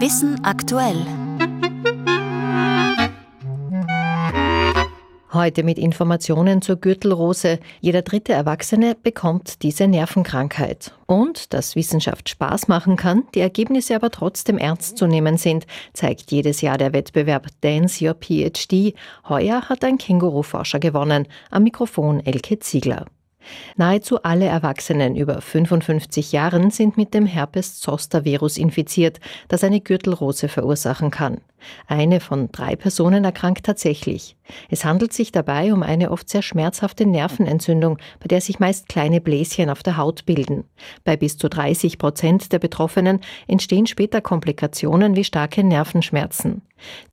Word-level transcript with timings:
Wissen 0.00 0.44
aktuell. 0.44 1.04
Heute 5.32 5.64
mit 5.64 5.76
Informationen 5.76 6.62
zur 6.62 6.76
Gürtelrose. 6.76 7.58
Jeder 7.80 8.02
dritte 8.02 8.32
Erwachsene 8.32 8.94
bekommt 8.94 9.64
diese 9.64 9.88
Nervenkrankheit. 9.88 10.92
Und 11.06 11.52
dass 11.52 11.74
Wissenschaft 11.74 12.28
Spaß 12.28 12.68
machen 12.68 12.94
kann, 12.94 13.24
die 13.34 13.40
Ergebnisse 13.40 13.96
aber 13.96 14.10
trotzdem 14.12 14.56
ernst 14.56 14.98
zu 14.98 15.08
nehmen 15.08 15.36
sind, 15.36 15.66
zeigt 15.94 16.30
jedes 16.30 16.60
Jahr 16.60 16.78
der 16.78 16.92
Wettbewerb 16.92 17.48
Dance 17.62 18.04
Your 18.04 18.14
PhD. 18.14 18.94
Heuer 19.28 19.68
hat 19.68 19.82
ein 19.82 19.98
Känguru-Forscher 19.98 20.78
gewonnen. 20.78 21.26
Am 21.50 21.64
Mikrofon 21.64 22.24
Elke 22.24 22.60
Ziegler. 22.60 23.06
Nahezu 23.76 24.22
alle 24.22 24.46
Erwachsenen 24.46 25.16
über 25.16 25.40
55 25.40 26.32
Jahren 26.32 26.70
sind 26.70 26.96
mit 26.96 27.14
dem 27.14 27.26
Herpes-Zoster-Virus 27.26 28.56
infiziert, 28.56 29.20
das 29.48 29.64
eine 29.64 29.80
Gürtelrose 29.80 30.48
verursachen 30.48 31.10
kann. 31.10 31.40
Eine 31.86 32.20
von 32.20 32.50
drei 32.52 32.76
Personen 32.76 33.24
erkrankt 33.24 33.66
tatsächlich. 33.66 34.36
Es 34.70 34.84
handelt 34.84 35.12
sich 35.12 35.32
dabei 35.32 35.72
um 35.72 35.82
eine 35.82 36.10
oft 36.10 36.28
sehr 36.28 36.42
schmerzhafte 36.42 37.06
Nervenentzündung, 37.06 37.98
bei 38.20 38.28
der 38.28 38.40
sich 38.40 38.60
meist 38.60 38.88
kleine 38.88 39.20
Bläschen 39.20 39.70
auf 39.70 39.82
der 39.82 39.96
Haut 39.96 40.24
bilden. 40.26 40.64
Bei 41.04 41.16
bis 41.16 41.36
zu 41.36 41.48
30 41.48 41.98
Prozent 41.98 42.52
der 42.52 42.58
Betroffenen 42.58 43.20
entstehen 43.46 43.86
später 43.86 44.20
Komplikationen 44.20 45.16
wie 45.16 45.24
starke 45.24 45.64
Nervenschmerzen. 45.64 46.62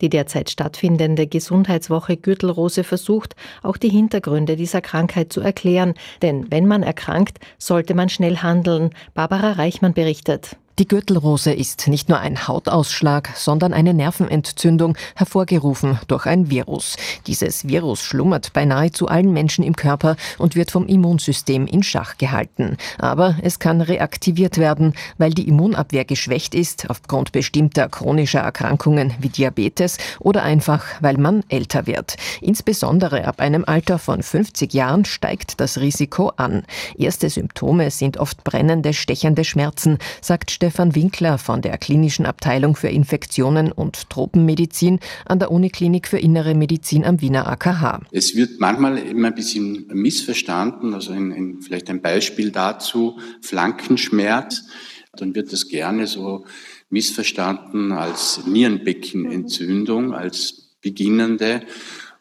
Die 0.01 0.09
derzeit 0.09 0.49
stattfindende 0.49 1.27
Gesundheitswoche 1.27 2.17
Gürtelrose 2.17 2.83
versucht, 2.83 3.35
auch 3.63 3.77
die 3.77 3.89
Hintergründe 3.89 4.55
dieser 4.55 4.81
Krankheit 4.81 5.31
zu 5.31 5.41
erklären, 5.41 5.93
denn 6.21 6.49
wenn 6.49 6.67
man 6.67 6.83
erkrankt, 6.83 7.39
sollte 7.57 7.93
man 7.93 8.09
schnell 8.09 8.37
handeln. 8.37 8.91
Barbara 9.13 9.53
Reichmann 9.53 9.93
berichtet. 9.93 10.57
Die 10.77 10.89
Gürtelrose 10.89 11.53
ist 11.53 11.87
nicht 11.87 12.09
nur 12.09 12.19
ein 12.19 12.49
Hautausschlag, 12.49 13.29
sondern 13.35 13.71
eine 13.71 13.93
Nervenentzündung, 13.93 14.97
hervorgerufen 15.15 15.99
durch 16.09 16.25
ein 16.25 16.49
Virus. 16.49 16.97
Dieses 17.27 17.65
Virus 17.65 18.01
schlummert 18.01 18.51
bei 18.51 18.65
nahezu 18.65 19.07
allen 19.07 19.31
Menschen 19.31 19.63
im 19.63 19.77
Körper 19.77 20.17
und 20.37 20.57
wird 20.57 20.71
vom 20.71 20.85
Immunsystem 20.85 21.65
in 21.65 21.81
Schach 21.81 22.17
gehalten. 22.17 22.75
Aber 22.97 23.37
es 23.41 23.59
kann 23.59 23.79
reaktiviert 23.79 24.57
werden, 24.57 24.95
weil 25.17 25.33
die 25.33 25.47
Immunabwehr 25.47 26.03
geschwächt 26.03 26.53
ist 26.53 26.89
aufgrund 26.89 27.31
bestimmter 27.31 27.87
chronischer 27.87 28.41
Erkrankungen 28.41 29.13
wie 29.19 29.29
Diabetes 29.29 29.97
oder 30.19 30.43
einfach, 30.43 30.83
weil 30.99 31.17
man 31.17 31.43
älter 31.47 31.87
wird. 31.87 32.17
Insbesondere 32.41 33.23
ab 33.23 33.39
einem 33.39 33.63
Alter 33.65 33.97
von 33.97 34.21
50 34.21 34.73
Jahren 34.73 35.05
steigt 35.05 35.61
das 35.61 35.77
Risiko 35.77 36.33
an. 36.35 36.63
Erste 36.97 37.29
Symptome 37.29 37.91
sind 37.91 38.17
oft 38.17 38.43
brennende, 38.43 38.91
stechende 38.91 39.45
Schmerzen, 39.45 39.99
sagt 40.19 40.51
Stefan 40.65 40.95
Winkler 40.95 41.37
von 41.37 41.61
der 41.61 41.77
Klinischen 41.77 42.25
Abteilung 42.25 42.75
für 42.75 42.87
Infektionen 42.87 43.71
und 43.71 44.09
Tropenmedizin 44.09 44.99
an 45.25 45.37
der 45.37 45.51
Uniklinik 45.51 46.07
für 46.07 46.17
Innere 46.17 46.55
Medizin 46.55 47.05
am 47.05 47.21
Wiener 47.21 47.45
AKH. 47.45 48.01
Es 48.09 48.35
wird 48.35 48.59
manchmal 48.59 48.97
immer 48.97 49.27
ein 49.27 49.35
bisschen 49.35 49.85
missverstanden, 49.93 50.95
also 50.95 51.11
ein, 51.11 51.31
ein, 51.31 51.61
vielleicht 51.61 51.87
ein 51.91 52.01
Beispiel 52.01 52.49
dazu, 52.49 53.19
Flankenschmerz. 53.41 54.63
Dann 55.15 55.35
wird 55.35 55.53
das 55.53 55.67
gerne 55.67 56.07
so 56.07 56.45
missverstanden 56.89 57.91
als 57.91 58.47
Nierenbeckenentzündung, 58.47 60.15
als 60.15 60.71
beginnende. 60.81 61.61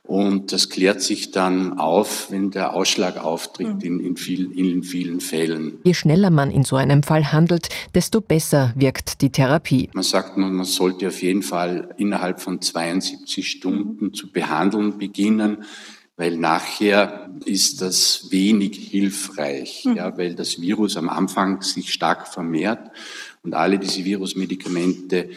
Und 0.07 0.53
das 0.53 0.69
klärt 0.69 1.01
sich 1.01 1.31
dann 1.31 1.79
auf, 1.79 2.31
wenn 2.31 2.51
der 2.51 2.75
Ausschlag 2.75 3.17
auftritt 3.17 3.83
in, 3.83 4.01
in, 4.01 4.17
viel, 4.19 4.53
in 4.53 4.83
vielen 4.83 5.21
Fällen. 5.21 5.79
Je 5.85 5.95
schneller 5.95 6.29
man 6.29 6.51
in 6.51 6.63
so 6.63 6.77
einem 6.77 7.03
Fall 7.03 7.33
handelt, 7.33 7.71
desto 7.95 8.21
besser 8.21 8.75
wirkt 8.77 9.23
die 9.23 9.31
Therapie. 9.31 9.89
Man 9.95 10.05
sagt, 10.05 10.37
man 10.37 10.63
sollte 10.65 11.09
auf 11.09 11.23
jeden 11.23 11.43
Fall 11.43 11.95
innerhalb 11.97 12.41
von 12.41 12.61
72 12.61 13.49
Stunden 13.49 14.13
zu 14.13 14.31
behandeln 14.31 14.99
beginnen 14.99 15.65
weil 16.17 16.37
nachher 16.37 17.29
ist 17.45 17.81
das 17.81 18.31
wenig 18.31 18.77
hilfreich, 18.77 19.85
mhm. 19.85 19.97
ja, 19.97 20.17
weil 20.17 20.35
das 20.35 20.61
Virus 20.61 20.97
am 20.97 21.09
Anfang 21.09 21.63
sich 21.63 21.93
stark 21.93 22.29
vermehrt 22.29 22.91
und 23.43 23.55
alle 23.55 23.79
diese 23.79 24.05
Virusmedikamente 24.05 25.31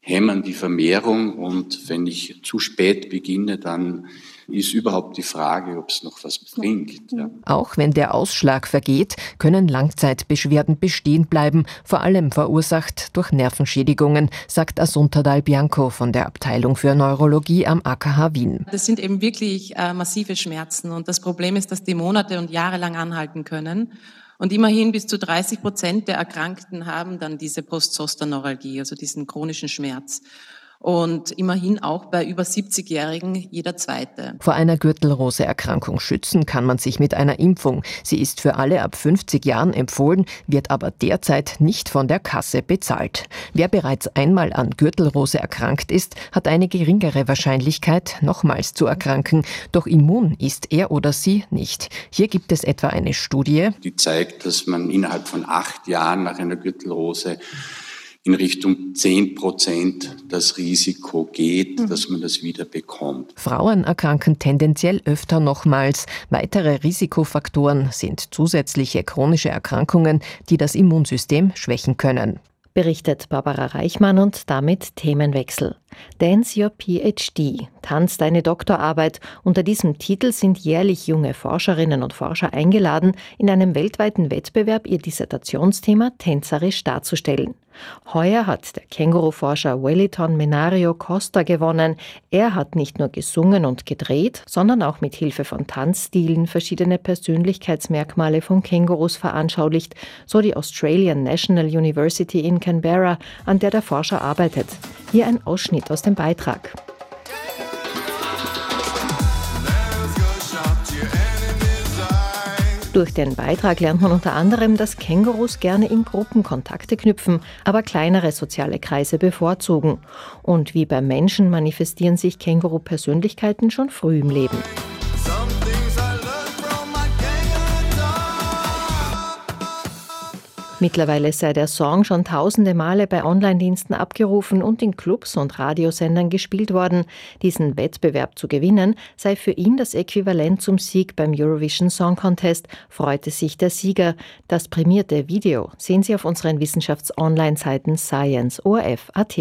hämmern 0.00 0.42
die 0.42 0.54
Vermehrung 0.54 1.38
und 1.38 1.88
wenn 1.88 2.06
ich 2.06 2.40
zu 2.42 2.58
spät 2.58 3.10
beginne, 3.10 3.58
dann 3.58 4.06
ist 4.48 4.74
überhaupt 4.74 5.16
die 5.16 5.22
Frage, 5.22 5.78
ob 5.78 5.90
es 5.90 6.02
noch 6.02 6.24
was 6.24 6.38
bringt. 6.38 7.12
Ja. 7.12 7.30
Auch 7.44 7.76
wenn 7.76 7.92
der 7.92 8.14
Ausschlag 8.14 8.66
vergeht, 8.66 9.14
können 9.38 9.68
Langzeitbeschwerden 9.68 10.78
bestehen 10.78 11.26
bleiben, 11.26 11.66
vor 11.84 12.00
allem 12.00 12.32
verursacht 12.32 13.16
durch 13.16 13.30
Nervenschädigungen, 13.30 14.30
sagt 14.48 14.80
Asunta 14.80 15.22
Dal 15.22 15.42
Bianco 15.42 15.90
von 15.90 16.12
der 16.12 16.26
Abteilung 16.26 16.76
für 16.76 16.94
Neurologie 16.94 17.66
am 17.66 17.80
AKH 17.84 18.34
Wien. 18.34 18.66
Das 18.72 18.86
sind 18.86 18.98
eben 18.98 19.20
wirklich 19.20 19.76
äh, 19.76 19.92
massive 19.92 20.34
Schmerzen 20.34 20.90
und 20.90 21.08
das 21.08 21.20
Problem 21.20 21.56
ist, 21.56 21.70
dass 21.70 21.84
die 21.84 21.94
Monate 21.94 22.38
und 22.38 22.50
Jahre 22.50 22.78
lang 22.78 22.96
anhalten 22.96 23.44
können. 23.44 23.92
Und 24.40 24.54
immerhin 24.54 24.90
bis 24.90 25.06
zu 25.06 25.18
30 25.18 25.60
Prozent 25.60 26.08
der 26.08 26.16
Erkrankten 26.16 26.86
haben 26.86 27.18
dann 27.18 27.36
diese 27.36 27.62
Postzosterneuralgie, 27.62 28.78
also 28.78 28.96
diesen 28.96 29.26
chronischen 29.26 29.68
Schmerz 29.68 30.22
und 30.80 31.30
immerhin 31.32 31.82
auch 31.82 32.06
bei 32.06 32.24
über 32.24 32.42
70-Jährigen 32.42 33.34
jeder 33.50 33.76
zweite. 33.76 34.34
Vor 34.40 34.54
einer 34.54 34.78
Gürtelrose-Erkrankung 34.78 36.00
schützen 36.00 36.46
kann 36.46 36.64
man 36.64 36.78
sich 36.78 36.98
mit 36.98 37.12
einer 37.12 37.38
Impfung. 37.38 37.82
Sie 38.02 38.20
ist 38.20 38.40
für 38.40 38.54
alle 38.56 38.82
ab 38.82 38.96
50 38.96 39.44
Jahren 39.44 39.74
empfohlen, 39.74 40.24
wird 40.46 40.70
aber 40.70 40.90
derzeit 40.90 41.56
nicht 41.58 41.90
von 41.90 42.08
der 42.08 42.18
Kasse 42.18 42.62
bezahlt. 42.62 43.24
Wer 43.52 43.68
bereits 43.68 44.08
einmal 44.16 44.54
an 44.54 44.70
Gürtelrose 44.70 45.38
erkrankt 45.38 45.92
ist, 45.92 46.14
hat 46.32 46.48
eine 46.48 46.66
geringere 46.66 47.28
Wahrscheinlichkeit, 47.28 48.16
nochmals 48.22 48.72
zu 48.72 48.86
erkranken. 48.86 49.44
Doch 49.72 49.86
immun 49.86 50.34
ist 50.38 50.72
er 50.72 50.90
oder 50.90 51.12
sie 51.12 51.44
nicht. 51.50 51.90
Hier 52.10 52.28
gibt 52.28 52.52
es 52.52 52.64
etwa 52.64 52.88
eine 52.88 53.12
Studie, 53.12 53.68
die 53.84 53.96
zeigt, 53.96 54.46
dass 54.46 54.66
man 54.66 54.88
innerhalb 54.88 55.28
von 55.28 55.44
acht 55.46 55.88
Jahren 55.88 56.22
nach 56.22 56.38
einer 56.38 56.56
Gürtelrose 56.56 57.38
in 58.22 58.34
Richtung 58.34 58.94
10 58.94 59.34
Prozent 59.34 60.16
das 60.28 60.58
Risiko 60.58 61.24
geht, 61.24 61.80
mhm. 61.80 61.88
dass 61.88 62.08
man 62.10 62.20
das 62.20 62.42
wieder 62.42 62.64
bekommt. 62.64 63.32
Frauen 63.36 63.84
erkranken 63.84 64.38
tendenziell 64.38 65.00
öfter 65.06 65.40
nochmals. 65.40 66.06
Weitere 66.28 66.76
Risikofaktoren 66.76 67.88
sind 67.92 68.34
zusätzliche 68.34 69.04
chronische 69.04 69.48
Erkrankungen, 69.48 70.20
die 70.50 70.58
das 70.58 70.74
Immunsystem 70.74 71.52
schwächen 71.54 71.96
können 71.96 72.40
berichtet 72.74 73.28
Barbara 73.28 73.66
Reichmann 73.66 74.18
und 74.18 74.48
damit 74.48 74.96
Themenwechsel. 74.96 75.76
Dance 76.18 76.58
Your 76.58 76.70
PhD, 76.70 77.68
Tanz 77.82 78.16
deine 78.16 78.42
Doktorarbeit. 78.42 79.20
Unter 79.42 79.62
diesem 79.62 79.98
Titel 79.98 80.32
sind 80.32 80.58
jährlich 80.58 81.06
junge 81.06 81.34
Forscherinnen 81.34 82.02
und 82.02 82.12
Forscher 82.12 82.52
eingeladen, 82.52 83.12
in 83.38 83.50
einem 83.50 83.74
weltweiten 83.74 84.30
Wettbewerb 84.30 84.86
ihr 84.86 84.98
Dissertationsthema 84.98 86.12
tänzerisch 86.18 86.84
darzustellen. 86.84 87.54
Heuer 88.12 88.46
hat 88.46 88.76
der 88.76 88.84
Känguru-Forscher 88.84 89.82
Wellington 89.82 90.36
Menario 90.36 90.94
Costa 90.94 91.42
gewonnen. 91.42 91.96
Er 92.30 92.54
hat 92.54 92.74
nicht 92.74 92.98
nur 92.98 93.08
gesungen 93.08 93.64
und 93.64 93.86
gedreht, 93.86 94.42
sondern 94.46 94.82
auch 94.82 95.00
mit 95.00 95.14
Hilfe 95.14 95.44
von 95.44 95.66
Tanzstilen 95.66 96.46
verschiedene 96.46 96.98
Persönlichkeitsmerkmale 96.98 98.42
von 98.42 98.62
Kängurus 98.62 99.16
veranschaulicht, 99.16 99.94
so 100.26 100.40
die 100.40 100.56
Australian 100.56 101.22
National 101.22 101.66
University 101.66 102.40
in 102.40 102.60
Canberra, 102.60 103.18
an 103.46 103.58
der 103.58 103.70
der 103.70 103.82
Forscher 103.82 104.20
arbeitet. 104.22 104.66
Hier 105.12 105.26
ein 105.26 105.44
Ausschnitt 105.46 105.90
aus 105.90 106.02
dem 106.02 106.14
Beitrag. 106.14 106.89
Durch 112.92 113.14
den 113.14 113.36
Beitrag 113.36 113.78
lernt 113.78 114.00
man 114.00 114.10
unter 114.10 114.32
anderem, 114.32 114.76
dass 114.76 114.96
Kängurus 114.96 115.60
gerne 115.60 115.88
in 115.88 116.04
Gruppen 116.04 116.42
Kontakte 116.42 116.96
knüpfen, 116.96 117.38
aber 117.64 117.84
kleinere 117.84 118.32
soziale 118.32 118.80
Kreise 118.80 119.16
bevorzugen. 119.16 119.98
Und 120.42 120.74
wie 120.74 120.86
beim 120.86 121.06
Menschen 121.06 121.50
manifestieren 121.50 122.16
sich 122.16 122.40
Känguru-Persönlichkeiten 122.40 123.70
schon 123.70 123.90
früh 123.90 124.18
im 124.18 124.30
Leben. 124.30 124.58
Mittlerweile 130.80 131.30
sei 131.34 131.52
der 131.52 131.66
Song 131.66 132.04
schon 132.04 132.24
tausende 132.24 132.72
Male 132.72 133.06
bei 133.06 133.22
Online-Diensten 133.22 133.92
abgerufen 133.92 134.62
und 134.62 134.80
in 134.80 134.96
Clubs 134.96 135.36
und 135.36 135.58
Radiosendern 135.58 136.30
gespielt 136.30 136.72
worden. 136.72 137.04
Diesen 137.42 137.76
Wettbewerb 137.76 138.38
zu 138.38 138.48
gewinnen 138.48 138.94
sei 139.14 139.36
für 139.36 139.50
ihn 139.50 139.76
das 139.76 139.92
Äquivalent 139.92 140.62
zum 140.62 140.78
Sieg 140.78 141.16
beim 141.16 141.34
Eurovision 141.38 141.90
Song 141.90 142.16
Contest, 142.16 142.66
freute 142.88 143.30
sich 143.30 143.58
der 143.58 143.68
Sieger. 143.68 144.14
Das 144.48 144.68
prämierte 144.68 145.28
Video 145.28 145.70
sehen 145.76 146.02
Sie 146.02 146.14
auf 146.14 146.24
unseren 146.24 146.60
Wissenschafts-Online-Seiten 146.60 147.98
Science 147.98 148.64
ORF.at. 148.64 149.40